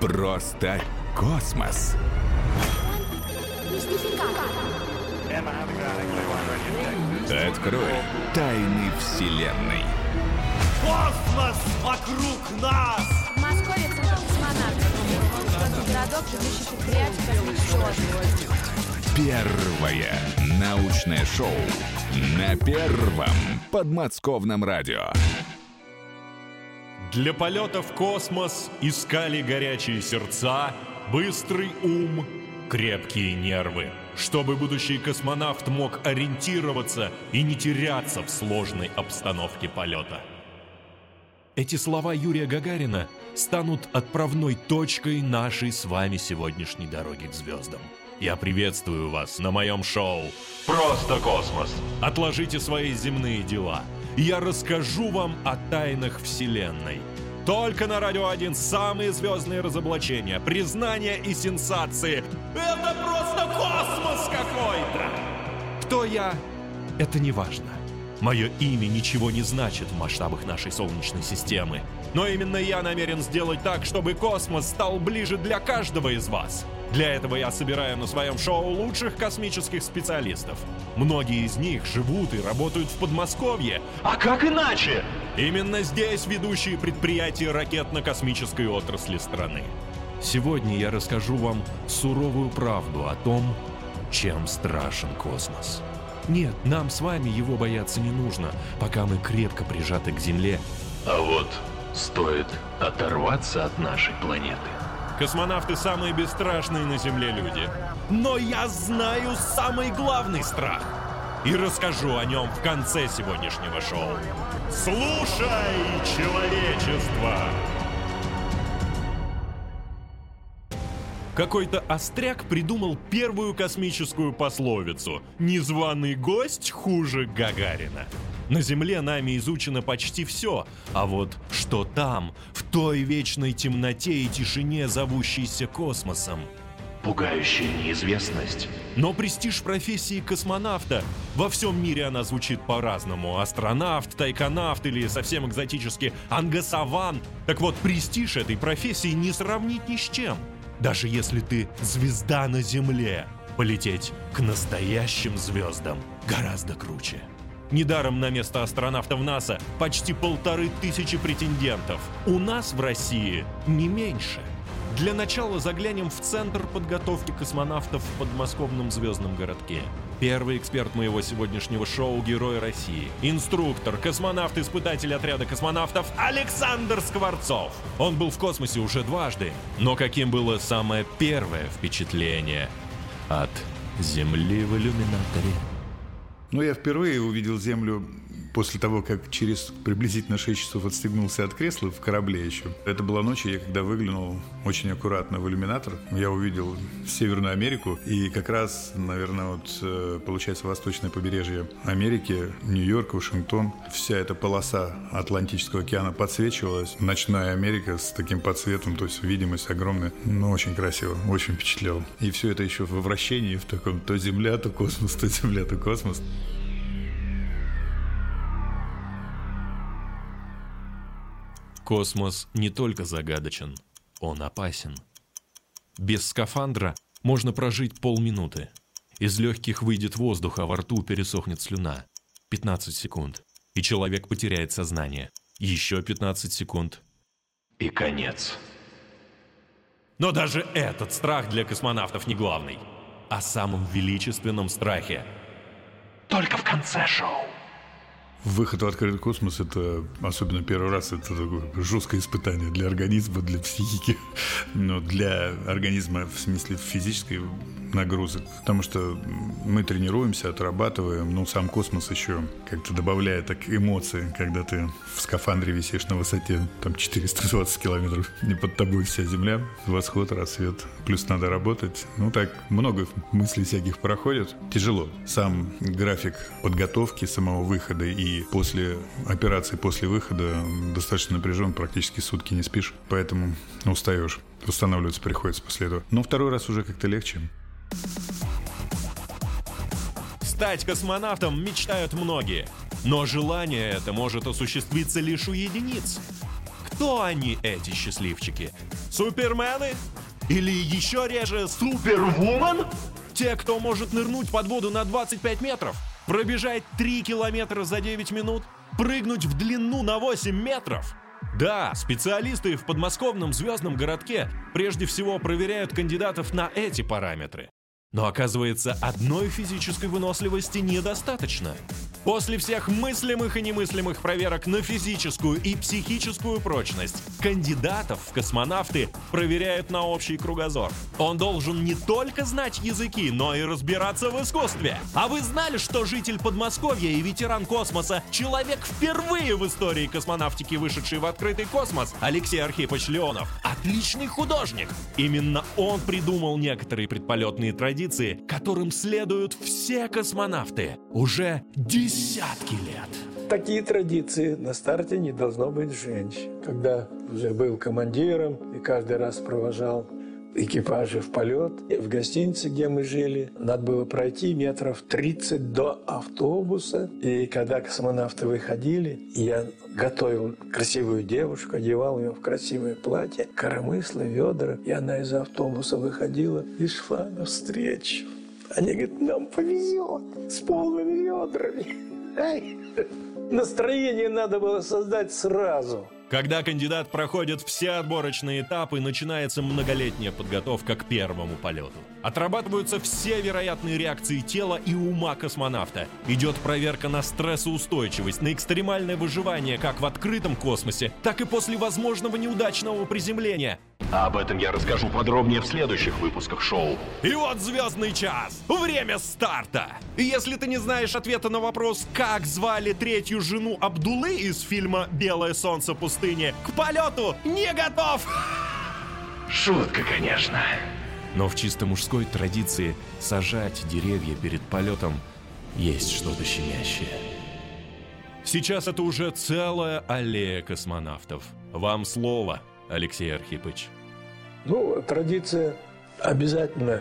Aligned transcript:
Просто 0.00 0.80
космос. 1.16 1.96
Открой 7.48 7.94
тайны 8.34 8.90
Вселенной. 8.98 9.84
Космос 10.82 11.56
вокруг 11.82 12.60
нас! 12.60 13.00
В 13.36 13.40
Москве 13.40 13.88
центр 13.88 14.16
космонавтов. 14.28 14.96
Городок, 15.88 16.24
космического 16.30 17.90
Первое 19.16 20.12
научное 20.60 21.24
шоу 21.24 21.48
на 22.36 22.54
первом 22.56 23.34
подмосковном 23.70 24.62
радио. 24.62 25.10
Для 27.12 27.32
полета 27.32 27.82
в 27.82 27.92
космос 27.92 28.70
искали 28.80 29.40
горячие 29.40 30.02
сердца, 30.02 30.74
быстрый 31.12 31.70
ум, 31.82 32.26
крепкие 32.68 33.34
нервы, 33.34 33.90
чтобы 34.16 34.56
будущий 34.56 34.98
космонавт 34.98 35.68
мог 35.68 36.00
ориентироваться 36.04 37.12
и 37.32 37.42
не 37.42 37.54
теряться 37.54 38.22
в 38.22 38.28
сложной 38.28 38.90
обстановке 38.96 39.68
полета. 39.68 40.20
Эти 41.54 41.76
слова 41.76 42.12
Юрия 42.12 42.46
Гагарина 42.46 43.08
станут 43.34 43.88
отправной 43.92 44.56
точкой 44.56 45.22
нашей 45.22 45.70
с 45.70 45.84
вами 45.84 46.16
сегодняшней 46.16 46.86
дороги 46.86 47.28
к 47.28 47.34
звездам. 47.34 47.80
Я 48.18 48.34
приветствую 48.34 49.10
вас 49.10 49.38
на 49.38 49.50
моем 49.50 49.84
шоу 49.84 50.22
«Просто 50.66 51.20
космос». 51.20 51.74
Отложите 52.02 52.58
свои 52.58 52.92
земные 52.94 53.42
дела. 53.42 53.84
Я 54.16 54.40
расскажу 54.40 55.10
вам 55.10 55.36
о 55.44 55.56
тайнах 55.70 56.22
Вселенной. 56.22 57.00
Только 57.44 57.86
на 57.86 58.00
Радио 58.00 58.28
1 58.28 58.54
самые 58.54 59.12
звездные 59.12 59.60
разоблачения, 59.60 60.40
признания 60.40 61.18
и 61.18 61.34
сенсации. 61.34 62.24
Это 62.54 62.96
просто 63.04 63.46
космос 63.54 64.26
какой-то! 64.28 65.10
Кто 65.82 66.04
я? 66.06 66.34
Это 66.98 67.20
не 67.20 67.30
важно. 67.30 67.66
Мое 68.22 68.50
имя 68.58 68.86
ничего 68.86 69.30
не 69.30 69.42
значит 69.42 69.88
в 69.88 69.98
масштабах 69.98 70.46
нашей 70.46 70.72
Солнечной 70.72 71.22
системы. 71.22 71.82
Но 72.14 72.26
именно 72.26 72.56
я 72.56 72.80
намерен 72.80 73.20
сделать 73.20 73.62
так, 73.62 73.84
чтобы 73.84 74.14
космос 74.14 74.66
стал 74.66 74.98
ближе 74.98 75.36
для 75.36 75.60
каждого 75.60 76.08
из 76.08 76.28
вас. 76.28 76.64
Для 76.92 77.14
этого 77.14 77.36
я 77.36 77.50
собираю 77.50 77.96
на 77.96 78.06
своем 78.06 78.38
шоу 78.38 78.68
лучших 78.70 79.16
космических 79.16 79.82
специалистов. 79.82 80.58
Многие 80.96 81.44
из 81.44 81.56
них 81.56 81.84
живут 81.84 82.32
и 82.32 82.40
работают 82.40 82.88
в 82.88 82.96
Подмосковье. 82.98 83.82
А 84.02 84.16
как 84.16 84.44
иначе? 84.44 85.04
Именно 85.36 85.82
здесь 85.82 86.26
ведущие 86.26 86.78
предприятия 86.78 87.50
ракетно-космической 87.50 88.68
отрасли 88.68 89.18
страны. 89.18 89.62
Сегодня 90.22 90.76
я 90.76 90.90
расскажу 90.90 91.36
вам 91.36 91.62
суровую 91.86 92.48
правду 92.50 93.06
о 93.06 93.14
том, 93.16 93.54
чем 94.10 94.46
страшен 94.46 95.10
космос. 95.18 95.82
Нет, 96.28 96.54
нам 96.64 96.90
с 96.90 97.00
вами 97.00 97.28
его 97.28 97.56
бояться 97.56 98.00
не 98.00 98.10
нужно, 98.10 98.50
пока 98.80 99.06
мы 99.06 99.18
крепко 99.18 99.64
прижаты 99.64 100.12
к 100.12 100.18
Земле. 100.18 100.58
А 101.06 101.20
вот 101.20 101.48
стоит 101.94 102.46
оторваться 102.80 103.64
от 103.64 103.78
нашей 103.78 104.14
планеты. 104.20 104.75
Космонавты 105.18 105.76
самые 105.76 106.12
бесстрашные 106.12 106.84
на 106.84 106.98
Земле 106.98 107.30
люди. 107.30 107.70
Но 108.10 108.36
я 108.36 108.68
знаю 108.68 109.34
самый 109.36 109.90
главный 109.90 110.44
страх. 110.44 110.82
И 111.46 111.56
расскажу 111.56 112.16
о 112.16 112.24
нем 112.26 112.50
в 112.50 112.60
конце 112.60 113.08
сегодняшнего 113.08 113.80
шоу. 113.80 114.18
Слушай, 114.70 115.72
человечество! 116.04 117.34
Какой-то 121.34 121.80
остряк 121.88 122.44
придумал 122.44 122.98
первую 123.10 123.54
космическую 123.54 124.32
пословицу 124.32 125.22
«Незваный 125.38 126.14
гость 126.14 126.70
хуже 126.70 127.26
Гагарина». 127.26 128.06
На 128.48 128.62
Земле 128.62 129.00
нами 129.00 129.36
изучено 129.36 129.82
почти 129.82 130.24
все, 130.24 130.66
а 130.92 131.04
вот 131.04 131.36
что 131.50 131.84
там, 131.84 132.32
той 132.70 133.00
вечной 133.00 133.52
темноте 133.52 134.12
и 134.12 134.28
тишине, 134.28 134.88
зовущейся 134.88 135.66
космосом? 135.66 136.40
Пугающая 137.02 137.68
неизвестность. 137.84 138.68
Но 138.96 139.12
престиж 139.12 139.62
профессии 139.62 140.20
космонавта, 140.20 141.04
во 141.36 141.48
всем 141.48 141.80
мире 141.80 142.06
она 142.06 142.24
звучит 142.24 142.60
по-разному. 142.66 143.38
Астронавт, 143.38 144.16
тайконавт 144.16 144.84
или 144.86 145.06
совсем 145.06 145.46
экзотически 145.46 146.12
ангасаван. 146.30 147.20
Так 147.46 147.60
вот, 147.60 147.76
престиж 147.76 148.36
этой 148.36 148.56
профессии 148.56 149.12
не 149.12 149.32
сравнить 149.32 149.88
ни 149.88 149.96
с 149.96 150.08
чем. 150.08 150.36
Даже 150.80 151.06
если 151.06 151.40
ты 151.40 151.68
звезда 151.80 152.48
на 152.48 152.60
Земле, 152.60 153.26
полететь 153.56 154.12
к 154.32 154.40
настоящим 154.40 155.38
звездам 155.38 155.98
гораздо 156.28 156.74
круче. 156.74 157.22
Недаром 157.70 158.20
на 158.20 158.30
место 158.30 158.62
астронавтов 158.62 159.20
НАСА 159.20 159.58
почти 159.78 160.12
полторы 160.12 160.70
тысячи 160.80 161.18
претендентов. 161.18 162.00
У 162.26 162.38
нас 162.38 162.72
в 162.72 162.80
России 162.80 163.44
не 163.66 163.88
меньше. 163.88 164.40
Для 164.96 165.12
начала 165.12 165.58
заглянем 165.58 166.08
в 166.08 166.20
Центр 166.20 166.66
подготовки 166.66 167.32
космонавтов 167.38 168.02
в 168.02 168.18
подмосковном 168.18 168.90
звездном 168.90 169.36
городке. 169.36 169.82
Первый 170.20 170.56
эксперт 170.56 170.94
моего 170.94 171.20
сегодняшнего 171.20 171.84
шоу 171.84 172.22
«Герой 172.22 172.60
России». 172.60 173.08
Инструктор, 173.20 173.98
космонавт-испытатель 173.98 175.12
отряда 175.14 175.44
космонавтов 175.44 176.06
Александр 176.16 177.02
Скворцов. 177.02 177.72
Он 177.98 178.16
был 178.16 178.30
в 178.30 178.38
космосе 178.38 178.80
уже 178.80 179.02
дважды. 179.02 179.52
Но 179.78 179.96
каким 179.96 180.30
было 180.30 180.56
самое 180.56 181.04
первое 181.18 181.66
впечатление 181.66 182.70
от 183.28 183.50
Земли 184.00 184.64
в 184.64 184.78
иллюминаторе? 184.78 185.75
Ну, 186.52 186.62
я 186.62 186.74
впервые 186.74 187.20
увидел 187.20 187.58
Землю 187.58 188.02
после 188.56 188.80
того, 188.80 189.02
как 189.02 189.30
через 189.30 189.70
приблизительно 189.84 190.38
6 190.38 190.58
часов 190.58 190.86
отстегнулся 190.86 191.44
от 191.44 191.52
кресла 191.52 191.90
в 191.90 192.00
корабле 192.00 192.46
еще. 192.46 192.64
Это 192.86 193.02
была 193.02 193.22
ночь, 193.22 193.44
я 193.44 193.58
когда 193.58 193.82
выглянул 193.82 194.40
очень 194.64 194.90
аккуратно 194.90 195.40
в 195.40 195.46
иллюминатор, 195.46 195.92
я 196.10 196.30
увидел 196.30 196.74
Северную 197.06 197.52
Америку, 197.52 197.98
и 198.06 198.30
как 198.30 198.48
раз, 198.48 198.94
наверное, 198.94 199.48
вот 199.48 199.78
э, 199.82 200.20
получается 200.24 200.66
восточное 200.66 201.10
побережье 201.10 201.68
Америки, 201.84 202.50
Нью-Йорк, 202.62 203.12
Вашингтон, 203.12 203.74
вся 203.92 204.16
эта 204.16 204.34
полоса 204.34 204.96
Атлантического 205.12 205.82
океана 205.82 206.12
подсвечивалась. 206.12 206.96
Ночная 206.98 207.52
Америка 207.52 207.98
с 207.98 208.10
таким 208.10 208.40
подсветом, 208.40 208.96
то 208.96 209.04
есть 209.04 209.22
видимость 209.22 209.68
огромная. 209.68 210.14
Ну, 210.24 210.50
очень 210.50 210.74
красиво, 210.74 211.14
очень 211.28 211.56
впечатлял. 211.56 212.02
И 212.20 212.30
все 212.30 212.52
это 212.52 212.62
еще 212.62 212.86
во 212.86 213.02
вращении, 213.02 213.56
в 213.56 213.66
таком 213.66 214.00
то 214.00 214.16
Земля, 214.16 214.56
то 214.56 214.70
космос, 214.70 215.14
то 215.14 215.28
Земля, 215.28 215.66
то 215.66 215.76
космос. 215.76 216.22
Космос 221.86 222.48
не 222.52 222.68
только 222.68 223.04
загадочен, 223.04 223.76
он 224.18 224.42
опасен. 224.42 224.96
Без 225.96 226.26
скафандра 226.26 226.96
можно 227.22 227.52
прожить 227.52 228.00
полминуты. 228.00 228.70
Из 229.20 229.38
легких 229.38 229.82
выйдет 229.82 230.16
воздух, 230.16 230.58
а 230.58 230.66
во 230.66 230.78
рту 230.78 231.04
пересохнет 231.04 231.60
слюна. 231.60 232.04
15 232.48 232.92
секунд. 232.92 233.44
И 233.74 233.82
человек 233.82 234.26
потеряет 234.26 234.72
сознание. 234.72 235.30
Еще 235.60 236.02
15 236.02 236.52
секунд. 236.52 237.02
И 237.78 237.88
конец. 237.88 238.58
Но 240.18 240.32
даже 240.32 240.62
этот 240.74 241.12
страх 241.12 241.48
для 241.48 241.64
космонавтов 241.64 242.26
не 242.26 242.34
главный. 242.34 242.80
О 243.30 243.40
самом 243.40 243.86
величественном 243.92 244.68
страхе. 244.70 245.24
Только 246.26 246.56
в 246.56 246.64
конце 246.64 247.06
шоу. 247.06 247.46
Выход 248.46 248.80
в 248.80 248.86
открытый 248.86 249.18
космос– 249.18 249.58
это, 249.60 250.04
особенно 250.22 250.62
первый 250.62 250.88
раз, 250.88 251.12
это 251.12 251.30
такое 251.30 251.62
жесткое 251.82 252.20
испытание 252.20 252.70
для 252.70 252.86
организма, 252.86 253.42
для 253.42 253.58
психики, 253.58 254.16
но 254.74 255.00
для 255.00 255.52
организма 255.66 256.26
в 256.26 256.38
смысле 256.38 256.76
физической 256.76 257.40
нагрузок. 257.96 258.42
Потому 258.60 258.82
что 258.82 259.18
мы 259.64 259.82
тренируемся, 259.82 260.50
отрабатываем, 260.50 261.34
ну, 261.34 261.46
сам 261.46 261.68
космос 261.68 262.10
еще 262.10 262.40
как-то 262.70 262.94
добавляет 262.94 263.46
так 263.46 263.68
эмоции, 263.68 264.32
когда 264.38 264.62
ты 264.62 264.88
в 265.14 265.20
скафандре 265.20 265.72
висишь 265.72 266.06
на 266.06 266.16
высоте 266.16 266.60
там 266.80 266.94
420 266.94 267.82
километров, 267.82 268.30
не 268.42 268.54
под 268.54 268.76
тобой 268.76 269.04
вся 269.04 269.24
Земля, 269.24 269.60
восход, 269.86 270.30
рассвет. 270.32 270.84
Плюс 271.04 271.28
надо 271.28 271.48
работать. 271.50 272.06
Ну, 272.16 272.30
так 272.30 272.50
много 272.70 273.06
мыслей 273.32 273.64
всяких 273.64 273.98
проходит. 273.98 274.54
Тяжело. 274.70 275.08
Сам 275.26 275.72
график 275.80 276.34
подготовки 276.62 277.24
самого 277.24 277.64
выхода 277.64 278.04
и 278.04 278.42
после 278.52 278.98
операции, 279.26 279.76
после 279.76 280.08
выхода 280.08 280.62
достаточно 280.94 281.36
напряжен, 281.36 281.72
практически 281.72 282.20
сутки 282.20 282.54
не 282.54 282.62
спишь, 282.62 282.94
поэтому 283.08 283.54
устаешь. 283.84 284.38
Восстанавливаться 284.66 285.20
приходится 285.20 285.62
после 285.62 285.86
этого. 285.86 286.02
Но 286.10 286.22
второй 286.22 286.50
раз 286.50 286.68
уже 286.68 286.82
как-то 286.82 287.06
легче. 287.06 287.40
Стать 290.40 290.84
космонавтом 290.84 291.62
мечтают 291.62 292.14
многие. 292.14 292.66
Но 293.04 293.26
желание 293.26 293.90
это 293.90 294.12
может 294.12 294.46
осуществиться 294.46 295.20
лишь 295.20 295.48
у 295.48 295.52
единиц. 295.52 296.18
Кто 296.86 297.22
они, 297.22 297.58
эти 297.62 297.90
счастливчики? 297.90 298.72
Супермены? 299.10 299.94
Или 300.48 300.70
еще 300.70 301.28
реже 301.28 301.68
Супервумен? 301.68 302.86
Те, 303.34 303.54
кто 303.56 303.78
может 303.78 304.12
нырнуть 304.12 304.50
под 304.50 304.66
воду 304.66 304.90
на 304.90 305.04
25 305.04 305.60
метров, 305.60 305.96
пробежать 306.26 306.82
3 306.96 307.22
километра 307.22 307.84
за 307.84 308.00
9 308.00 308.30
минут, 308.30 308.62
прыгнуть 308.96 309.44
в 309.44 309.58
длину 309.58 310.02
на 310.02 310.18
8 310.18 310.54
метров– 310.54 311.14
да, 311.58 311.94
специалисты 311.94 312.76
в 312.76 312.84
подмосковном 312.84 313.52
звездном 313.52 313.96
городке 313.96 314.50
прежде 314.74 315.06
всего 315.06 315.38
проверяют 315.38 315.94
кандидатов 315.94 316.52
на 316.52 316.70
эти 316.74 317.00
параметры. 317.00 317.70
Но 318.16 318.24
оказывается, 318.24 318.96
одной 319.02 319.50
физической 319.50 320.06
выносливости 320.06 320.78
недостаточно. 320.78 321.76
После 322.26 322.58
всех 322.58 322.88
мыслимых 322.88 323.56
и 323.56 323.62
немыслимых 323.62 324.20
проверок 324.20 324.66
на 324.66 324.82
физическую 324.82 325.62
и 325.62 325.76
психическую 325.76 326.60
прочность, 326.60 327.22
кандидатов 327.40 328.18
в 328.26 328.32
космонавты 328.32 329.08
проверяют 329.30 329.92
на 329.92 330.02
общий 330.02 330.36
кругозор. 330.36 330.90
Он 331.18 331.38
должен 331.38 331.84
не 331.84 331.94
только 331.94 332.44
знать 332.44 332.80
языки, 332.80 333.30
но 333.30 333.54
и 333.54 333.62
разбираться 333.62 334.30
в 334.30 334.42
искусстве. 334.42 334.98
А 335.14 335.28
вы 335.28 335.40
знали, 335.40 335.76
что 335.76 336.04
житель 336.04 336.40
Подмосковья 336.40 337.10
и 337.10 337.20
ветеран 337.20 337.64
космоса, 337.64 338.24
человек 338.32 338.80
впервые 338.84 339.54
в 339.54 339.64
истории 339.64 340.08
космонавтики, 340.08 340.74
вышедший 340.74 341.20
в 341.20 341.26
открытый 341.26 341.66
космос, 341.66 342.12
Алексей 342.18 342.58
Архипович 342.58 343.06
Леонов, 343.06 343.48
отличный 343.62 344.26
художник. 344.26 344.88
Именно 345.16 345.64
он 345.76 346.00
придумал 346.00 346.58
некоторые 346.58 347.06
предполетные 347.06 347.72
традиции, 347.72 348.40
которым 348.48 348.90
следуют 348.90 349.54
все 349.54 350.08
космонавты 350.08 350.98
уже 351.12 351.62
десятки 351.76 352.15
десятки 352.16 352.72
лет. 352.72 353.48
Такие 353.50 353.82
традиции 353.82 354.54
на 354.54 354.72
старте 354.72 355.18
не 355.18 355.32
должно 355.32 355.70
быть 355.70 355.92
женщин. 355.92 356.50
Когда 356.64 357.08
уже 357.32 357.50
был 357.50 357.76
командиром 357.76 358.56
и 358.74 358.80
каждый 358.80 359.18
раз 359.18 359.36
провожал 359.36 360.06
экипажи 360.54 361.20
в 361.20 361.30
полет. 361.30 361.72
В 361.90 362.08
гостинице, 362.08 362.70
где 362.70 362.88
мы 362.88 363.04
жили, 363.04 363.50
надо 363.58 363.82
было 363.82 364.04
пройти 364.06 364.54
метров 364.54 365.02
30 365.02 365.74
до 365.74 366.02
автобуса. 366.06 367.10
И 367.20 367.46
когда 367.46 367.82
космонавты 367.82 368.46
выходили, 368.46 369.18
я 369.34 369.66
готовил 369.94 370.56
красивую 370.72 371.22
девушку, 371.22 371.76
одевал 371.76 372.18
ее 372.18 372.30
в 372.30 372.40
красивое 372.40 372.94
платье, 372.94 373.46
коромысло, 373.54 374.22
ведра. 374.22 374.78
И 374.86 374.90
она 374.90 375.18
из 375.18 375.34
автобуса 375.34 375.98
выходила 375.98 376.64
и 376.78 376.86
шла 376.86 377.28
навстречу. 377.28 378.24
Они 378.74 378.92
говорят, 378.92 379.20
нам 379.20 379.46
повезет 379.46 380.22
с 380.50 380.60
полными 380.60 380.95
ведрами. 381.46 382.38
Ай, 382.38 382.76
настроение 383.50 384.28
надо 384.28 384.60
было 384.60 384.80
создать 384.80 385.32
сразу. 385.32 386.08
Когда 386.28 386.64
кандидат 386.64 387.08
проходит 387.08 387.60
все 387.60 387.92
отборочные 387.92 388.62
этапы, 388.62 389.00
начинается 389.00 389.62
многолетняя 389.62 390.32
подготовка 390.32 390.96
к 390.96 391.04
первому 391.04 391.54
полету. 391.54 391.98
Отрабатываются 392.22 392.98
все 392.98 393.40
вероятные 393.40 393.96
реакции 393.96 394.40
тела 394.40 394.80
и 394.84 394.92
ума 394.92 395.36
космонавта. 395.36 396.08
Идет 396.26 396.56
проверка 396.56 397.08
на 397.08 397.22
стрессоустойчивость, 397.22 398.42
на 398.42 398.52
экстремальное 398.52 399.16
выживание 399.16 399.78
как 399.78 400.00
в 400.00 400.04
открытом 400.04 400.56
космосе, 400.56 401.12
так 401.22 401.40
и 401.40 401.46
после 401.46 401.76
возможного 401.76 402.34
неудачного 402.34 403.04
приземления. 403.04 403.78
Об 404.12 404.36
этом 404.36 404.58
я 404.58 404.70
расскажу 404.70 405.08
подробнее 405.08 405.60
в 405.60 405.66
следующих 405.66 406.18
выпусках 406.20 406.60
шоу. 406.60 406.96
И 407.22 407.32
вот 407.32 407.58
звездный 407.58 408.12
час. 408.12 408.62
Время 408.68 409.18
старта. 409.18 409.88
Если 410.16 410.54
ты 410.56 410.68
не 410.68 410.76
знаешь 410.76 411.16
ответа 411.16 411.48
на 411.48 411.58
вопрос, 411.58 412.06
как 412.12 412.46
звали 412.46 412.92
третью 412.92 413.40
жену 413.40 413.76
Абдулы 413.80 414.36
из 414.36 414.60
фильма 414.60 415.08
«Белое 415.10 415.54
солнце 415.54 415.94
пустыни», 415.94 416.54
к 416.64 416.72
полету 416.72 417.34
не 417.44 417.72
готов. 417.72 418.24
Шутка, 419.48 420.02
конечно. 420.02 420.60
Но 421.34 421.48
в 421.48 421.56
чисто 421.56 421.84
мужской 421.84 422.24
традиции 422.24 422.94
сажать 423.20 423.86
деревья 423.88 424.36
перед 424.36 424.62
полетом 424.62 425.14
есть 425.76 426.12
что-то 426.12 426.44
щемящее. 426.44 427.08
Сейчас 428.44 428.86
это 428.86 429.02
уже 429.02 429.30
целая 429.32 429.98
аллея 430.06 430.62
космонавтов. 430.62 431.42
Вам 431.72 432.04
слово, 432.04 432.62
Алексей 432.88 433.34
Архипыч. 433.34 433.88
Ну, 434.66 435.00
традиция 435.06 435.76
обязательно, 436.20 437.00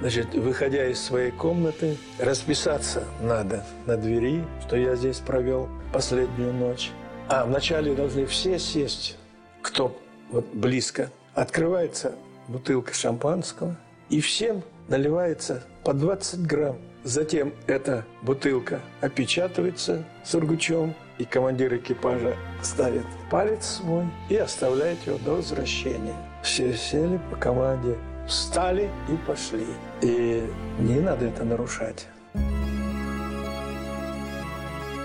значит, 0.00 0.34
выходя 0.34 0.86
из 0.88 0.98
своей 0.98 1.30
комнаты, 1.30 1.98
расписаться 2.18 3.04
надо 3.20 3.64
на 3.84 3.98
двери, 3.98 4.42
что 4.66 4.76
я 4.76 4.96
здесь 4.96 5.18
провел 5.18 5.68
последнюю 5.92 6.54
ночь. 6.54 6.90
А 7.28 7.44
вначале 7.44 7.94
должны 7.94 8.24
все 8.24 8.58
сесть, 8.58 9.18
кто 9.60 10.00
вот 10.30 10.46
близко. 10.54 11.10
Открывается 11.34 12.14
бутылка 12.48 12.94
шампанского, 12.94 13.76
и 14.08 14.22
всем 14.22 14.62
наливается 14.88 15.64
по 15.84 15.92
20 15.92 16.46
грамм. 16.46 16.78
Затем 17.04 17.52
эта 17.66 18.06
бутылка 18.22 18.80
опечатывается 19.02 20.04
сургучом, 20.24 20.94
и 21.18 21.24
командир 21.24 21.74
экипажа 21.76 22.36
ставит 22.62 23.04
палец 23.30 23.64
свой 23.64 24.04
и 24.30 24.36
оставляет 24.36 24.98
его 25.06 25.18
до 25.18 25.32
возвращения. 25.34 26.16
Все 26.46 26.76
сели 26.76 27.18
по 27.28 27.34
команде, 27.34 27.98
встали 28.28 28.88
и 29.08 29.16
пошли. 29.26 29.66
И 30.00 30.44
не 30.78 31.00
надо 31.00 31.24
это 31.26 31.44
нарушать. 31.44 32.06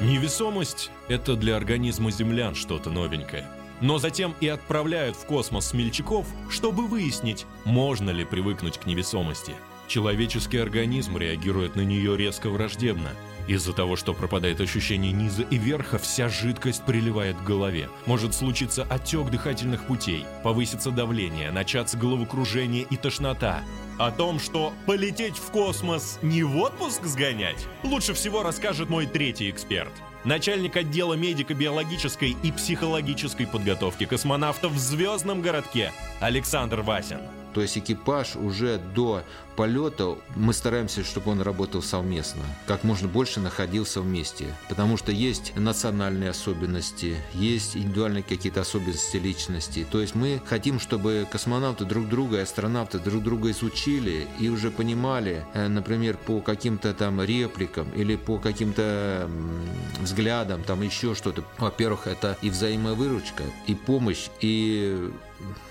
Невесомость– 0.02 0.92
это 1.10 1.36
для 1.36 1.56
организма 1.58 2.12
землян 2.12 2.54
что-то 2.54 2.92
новенькое– 2.92 3.46
но 3.82 3.98
затем 3.98 4.36
и 4.40 4.48
отправляют 4.48 5.16
в 5.16 5.26
космос 5.26 5.70
смельчаков, 5.70 6.28
чтобы 6.52 6.86
выяснить, 6.86 7.48
можно 7.66 8.12
ли 8.12 8.24
привыкнуть 8.24 8.78
к 8.78 8.86
невесомости. 8.86 9.54
Человеческий 9.88 10.60
организм 10.60 11.18
реагирует 11.18 11.76
на 11.76 11.82
нее 11.82 12.16
резко 12.16 12.52
враждебно. 12.52 13.10
Из-за 13.48 13.74
того, 13.74 13.96
что 13.96 14.14
пропадает 14.14 14.62
ощущение 14.62 15.12
низа 15.12 15.44
и 15.44 15.58
верха, 15.58 15.98
вся 15.98 16.30
жидкость 16.30 16.84
приливает 16.84 17.38
к 17.38 17.44
голове. 17.44 17.90
Может 18.06 18.34
случиться 18.34 18.84
отек 18.84 19.30
дыхательных 19.30 19.86
путей, 19.86 20.26
повысится 20.44 20.92
давление, 20.92 21.52
начаться 21.52 21.98
головокружение 21.98 22.84
и 22.90 22.98
тошнота. 22.98 23.64
О 24.00 24.12
том, 24.12 24.40
что 24.40 24.74
полететь 24.86 25.36
в 25.36 25.52
космос 25.52 26.20
не 26.22 26.44
в 26.44 26.58
отпуск 26.58 27.06
сгонять, 27.06 27.68
лучше 27.84 28.14
всего 28.14 28.44
расскажет 28.44 28.90
мой 28.90 29.06
третий 29.06 29.50
эксперт– 29.50 29.92
начальник 30.24 30.78
отдела 30.78 31.14
медико-биологической 31.14 32.36
и 32.44 32.52
психологической 32.52 33.48
подготовки 33.48 34.06
космонавтов 34.06 34.74
в 34.74 34.78
звездном 34.78 35.42
городке 35.42 35.92
Александр 36.19 36.81
Васин. 36.81 37.19
То 37.54 37.62
есть 37.62 37.78
экипаж 37.78 38.36
уже 38.36 38.80
до 38.96 39.24
полета 39.56 40.16
мы 40.36 40.54
стараемся, 40.54 41.04
чтобы 41.04 41.31
он 41.31 41.42
работал 41.42 41.81
совместно, 41.81 42.42
как 42.66 42.84
можно 42.84 43.08
больше 43.08 43.40
находился 43.40 44.02
вместе, 44.02 44.56
потому 44.70 44.98
что 44.98 45.12
есть 45.12 45.54
национальные 45.56 46.30
особенности, 46.30 47.18
есть 47.34 47.76
индивидуальные 47.76 48.24
какие-то 48.24 48.62
особенности 48.62 49.18
личности. 49.18 49.86
То 49.92 50.02
есть 50.02 50.16
мы 50.16 50.42
хотим, 50.46 50.80
чтобы 50.80 51.28
космонавты 51.31 51.86
друг 51.86 52.08
друга 52.08 52.38
и 52.38 52.42
астронавты 52.42 53.00
друг 53.00 53.24
друга 53.24 53.52
изучили 53.52 54.28
и 54.40 54.50
уже 54.50 54.72
понимали, 54.72 55.46
э, 55.54 55.68
например, 55.68 56.18
по 56.18 56.40
каким-то 56.42 56.94
там 56.94 57.22
репликам 57.22 57.88
или 57.96 58.16
по 58.16 58.38
каким-то 58.38 59.30
взглядам, 60.00 60.64
там 60.64 60.81
еще 60.81 61.14
что-то. 61.16 61.44
Во-первых, 61.58 62.08
это 62.08 62.38
и 62.42 62.50
взаимовыручка, 62.50 63.44
и 63.68 63.76
помощь, 63.76 64.30
и 64.40 65.12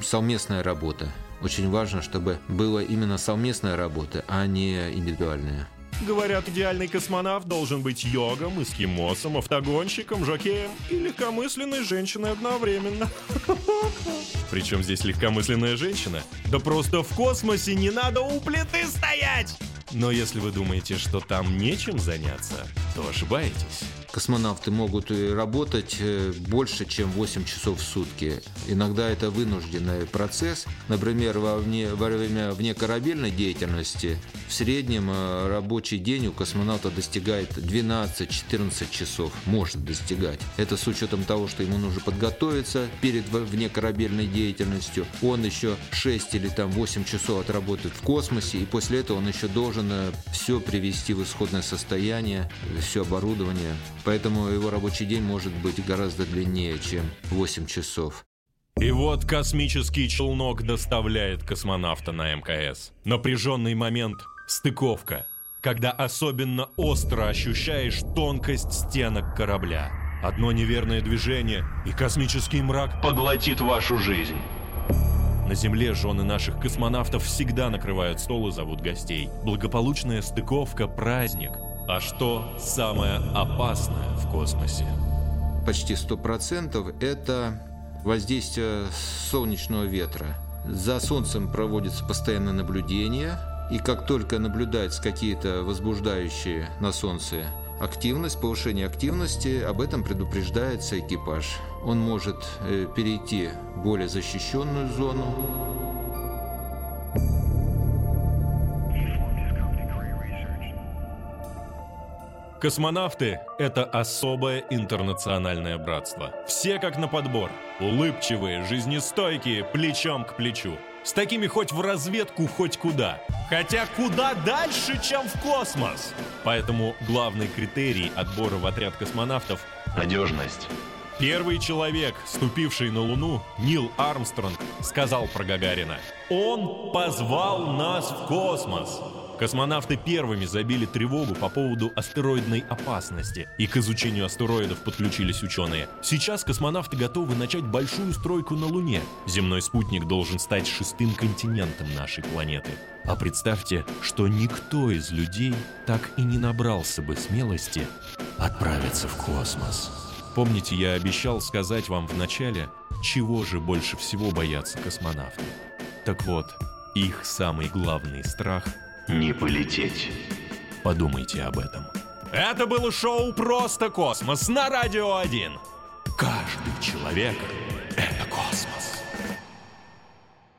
совместная 0.01 0.63
работа. 0.63 1.09
Очень 1.43 1.71
важно, 1.71 2.03
чтобы 2.03 2.39
была 2.49 2.83
именно 2.83 3.17
совместная 3.17 3.77
работа, 3.77 4.25
а 4.29 4.47
не 4.47 4.93
индивидуальная. 4.93 5.69
Говорят, 6.07 6.49
идеальный 6.49 6.89
космонавт 6.89 7.47
должен 7.47 7.83
быть 7.83 8.05
йогом, 8.05 8.63
эскимосом, 8.63 9.37
автогонщиком, 9.37 10.25
жокеем 10.25 10.71
и 10.89 10.99
легкомысленной 10.99 11.85
женщиной 11.85 12.33
одновременно. 12.33 13.09
Причем 14.51 14.83
здесь 14.83 15.05
легкомысленная 15.05 15.77
женщина? 15.77 16.23
Да 16.47 16.59
просто 16.59 17.03
в 17.03 17.15
космосе 17.15 17.75
не 17.75 17.91
надо 17.91 18.23
у 18.23 18.41
плиты 18.41 18.87
стоять! 18.87 19.57
Но 19.93 20.11
если 20.11 20.41
вы 20.41 20.53
думаете, 20.53 20.97
что 20.97 21.21
там 21.21 21.59
нечем 21.59 21.99
заняться, 21.99 22.67
то 22.95 23.07
ошибаетесь. 23.09 23.83
Космонавты 24.13 24.73
могут 24.73 25.11
работать 25.11 25.99
э, 26.01 26.33
больше, 26.49 26.85
чем 26.85 27.11
8 27.13 27.45
часов 27.45 27.81
в 27.81 27.85
сутки. 27.85 28.43
Иногда 28.67 29.09
это 29.09 29.31
вынужденный 29.31 30.05
процесс. 30.05 30.67
Например, 30.89 31.39
во, 31.39 31.59
вне, 31.59 31.95
во 31.95 32.09
время 32.09 32.51
внекорабельной 32.51 33.31
деятельности 33.31 34.19
в 34.49 34.53
среднем 34.53 35.09
э, 35.11 35.49
рабочий 35.49 35.99
день 35.99 36.27
у 36.27 36.33
космонавта 36.33 36.91
достигает 36.91 37.53
12-14 37.57 38.91
часов. 38.91 39.33
Может 39.47 39.85
достигать. 39.85 40.41
Это 40.57 40.77
с 40.77 40.89
учетом 40.89 41.23
того, 41.23 41.47
что 41.47 41.63
ему 41.63 41.79
нужно 41.79 42.01
подготовиться 42.01 42.89
перед 43.01 43.29
внекорабельной 43.29 44.27
деятельностью. 44.27 45.07
Он 45.23 45.45
еще 45.45 45.77
6 45.93 46.35
или 46.35 46.49
там 46.49 46.73
8 46.73 47.05
часов 47.05 47.43
отработает 47.43 47.95
в 47.95 48.01
космосе, 48.01 48.59
и 48.59 48.67
после 48.67 49.01
этого 49.01 49.19
он 49.19 49.29
еще 49.29 49.47
должен 49.47 49.89
э, 49.93 50.11
все 50.33 50.59
привести 50.59 51.15
в 51.15 51.23
исходное 51.23 51.63
состояние, 51.63 52.51
все 52.81 53.03
оборудование. 53.03 53.77
Поэтому 54.05 54.49
его 54.49 54.71
рабочий 54.71 55.05
день 55.05 55.23
может 55.23 55.53
быть 55.63 55.85
гораздо 55.85 56.25
длиннее, 56.25 56.79
чем 56.79 57.03
8 57.31 57.67
часов. 57.67 58.25
И 58.79 58.91
вот 58.93 59.27
космический 59.27 60.09
челнок 60.09 60.63
доставляет 60.63 61.43
космонавта 61.45 62.13
на 62.13 62.35
МКС. 62.35 62.93
Напряженный 63.05 63.75
момент– 63.75 64.17
стыковка, 64.47 65.27
когда 65.61 65.91
особенно 65.91 66.71
остро 66.77 67.29
ощущаешь 67.29 68.01
тонкость 68.15 68.73
стенок 68.73 69.37
корабля. 69.37 69.93
Одно 70.23 70.53
неверное 70.53 71.03
движение, 71.03 71.65
и 71.87 71.93
космический 71.93 72.63
мрак 72.63 73.03
Поглотит 73.03 73.61
вашу 73.61 73.99
жизнь. 73.99 74.37
на 75.47 75.55
Земле 75.55 75.95
жены 75.95 76.25
наших 76.25 76.59
космонавтов 76.59 77.25
всегда 77.25 77.69
накрывают 77.71 78.21
стол 78.21 78.49
и 78.49 78.53
зовут 78.53 78.81
гостей. 78.81 79.29
Благополучная 79.45 80.23
стыковка– 80.23 80.87
праздник. 80.89 81.51
А 81.93 81.99
что 81.99 82.45
самое 82.57 83.17
опасное 83.35 84.11
в 84.15 84.31
космосе? 84.31 84.87
Почти 85.67 85.95
100% 85.95 87.03
это 87.05 87.61
воздействие 88.05 88.85
солнечного 89.29 89.83
ветра. 89.83 90.37
За 90.65 91.01
Солнцем 91.01 91.51
проводится 91.51 92.05
постоянное 92.05 92.53
наблюдение, 92.53 93.37
и 93.73 93.79
как 93.79 94.07
только 94.07 94.39
наблюдаются 94.39 95.03
какие-то 95.03 95.65
возбуждающие 95.65 96.71
на 96.79 96.93
Солнце 96.93 97.47
активность, 97.81 98.41
повышение 98.41 98.87
активности, 98.87 99.61
об 99.61 99.81
этом 99.81 100.05
предупреждается 100.05 100.97
экипаж. 101.01 101.59
Он 101.85 101.99
может 101.99 102.37
э, 102.61 102.87
перейти 102.95 103.49
в 103.75 103.83
более 103.83 104.09
защищенную 104.09 104.93
зону, 104.93 105.90
Космонавты– 112.61 113.41
это 113.59 113.85
особое 113.85 114.63
интернациональное 114.69 115.79
братство. 115.79 116.35
Все 116.47 116.79
как 116.79 116.99
на 116.99 117.09
подбор. 117.09 117.51
Улыбчивые, 117.81 118.65
жизнестойкие, 118.65 119.65
плечом 119.65 120.27
к 120.27 120.37
плечу. 120.37 120.77
С 121.03 121.15
такими 121.15 121.47
хоть 121.47 121.73
в 121.73 121.81
разведку, 121.81 122.47
хоть 122.47 122.77
куда. 122.77 123.19
Хотя 123.49 123.87
куда 123.97 124.35
дальше, 124.35 125.01
чем 125.03 125.23
в 125.27 125.41
космос. 125.43 126.13
Поэтому 126.45 126.95
главный 127.09 127.49
критерий 127.49 128.13
отбора 128.15 128.57
в 128.57 128.67
отряд 128.67 128.95
космонавтов 128.95 129.65
Надежность. 129.97 130.69
Первый 131.19 131.59
человек, 131.59 132.15
ступивший 132.27 132.91
на 132.91 133.01
Луну, 133.01 133.41
Нил 133.59 133.91
Армстронг, 133.97 134.59
сказал 134.83 135.29
про 135.29 135.45
Гагарина. 135.45 135.97
Он 136.29 136.93
позвал 136.93 137.73
нас 137.73 138.11
в 138.11 138.27
космос. 138.27 139.01
Космонавты 139.41 139.97
первыми 139.97 140.45
забили 140.45 140.85
тревогу 140.85 141.35
по 141.35 141.49
поводу 141.49 141.91
астероидной 141.97 142.63
опасности, 142.69 143.49
и 143.57 143.67
к 143.67 143.79
изучению 143.79 144.27
астероидов 144.27 144.81
подключились 144.81 145.43
ученые. 145.43 145.89
Сейчас 146.03 146.45
космонавты 146.45 146.99
готовы 146.99 147.35
начать 147.35 147.65
большую 147.65 148.13
стройку 148.13 148.55
на 148.55 148.67
Луне. 148.67 149.01
Земной 149.27 149.63
спутник 149.63 150.07
должен 150.07 150.39
стать 150.39 150.67
шестым 150.67 151.15
континентом 151.15 151.87
нашей 151.95 152.23
планеты. 152.23 152.73
А 153.07 153.17
представьте, 153.17 153.87
что 154.03 154.29
никто 154.29 154.91
из 154.91 155.11
людей 155.11 155.55
так 155.87 156.11
и 156.19 156.23
не 156.23 156.37
набрался 156.37 157.01
бы 157.01 157.17
смелости 157.17 157.87
отправиться 158.37 159.09
в 159.09 159.17
космос. 159.17 159.91
Помните, 160.35 160.77
я 160.77 160.93
обещал 160.93 161.41
сказать 161.41 161.89
вам 161.89 162.07
в 162.07 162.15
начале, 162.15 162.69
чего 163.03 163.43
же 163.47 163.59
больше 163.59 163.97
всего 163.97 164.33
боятся 164.33 164.77
космонавты? 164.77 165.45
Так 166.05 166.27
вот, 166.27 166.45
их 166.95 167.25
самый 167.25 167.69
главный 167.69 168.23
страх 168.23 168.65
Не 169.11 169.33
полететь.– 169.35 170.09
подумайте 170.85 171.43
об 171.43 171.59
этом. 171.59 171.85
Это 172.33 172.67
было 172.67 172.93
шоу 172.93 173.33
«Просто 173.33 173.91
космос» 173.91 174.49
на 174.49 174.69
Радио 174.69 175.17
1. 175.17 175.53
Каждый 176.17 176.73
человек 176.81 177.37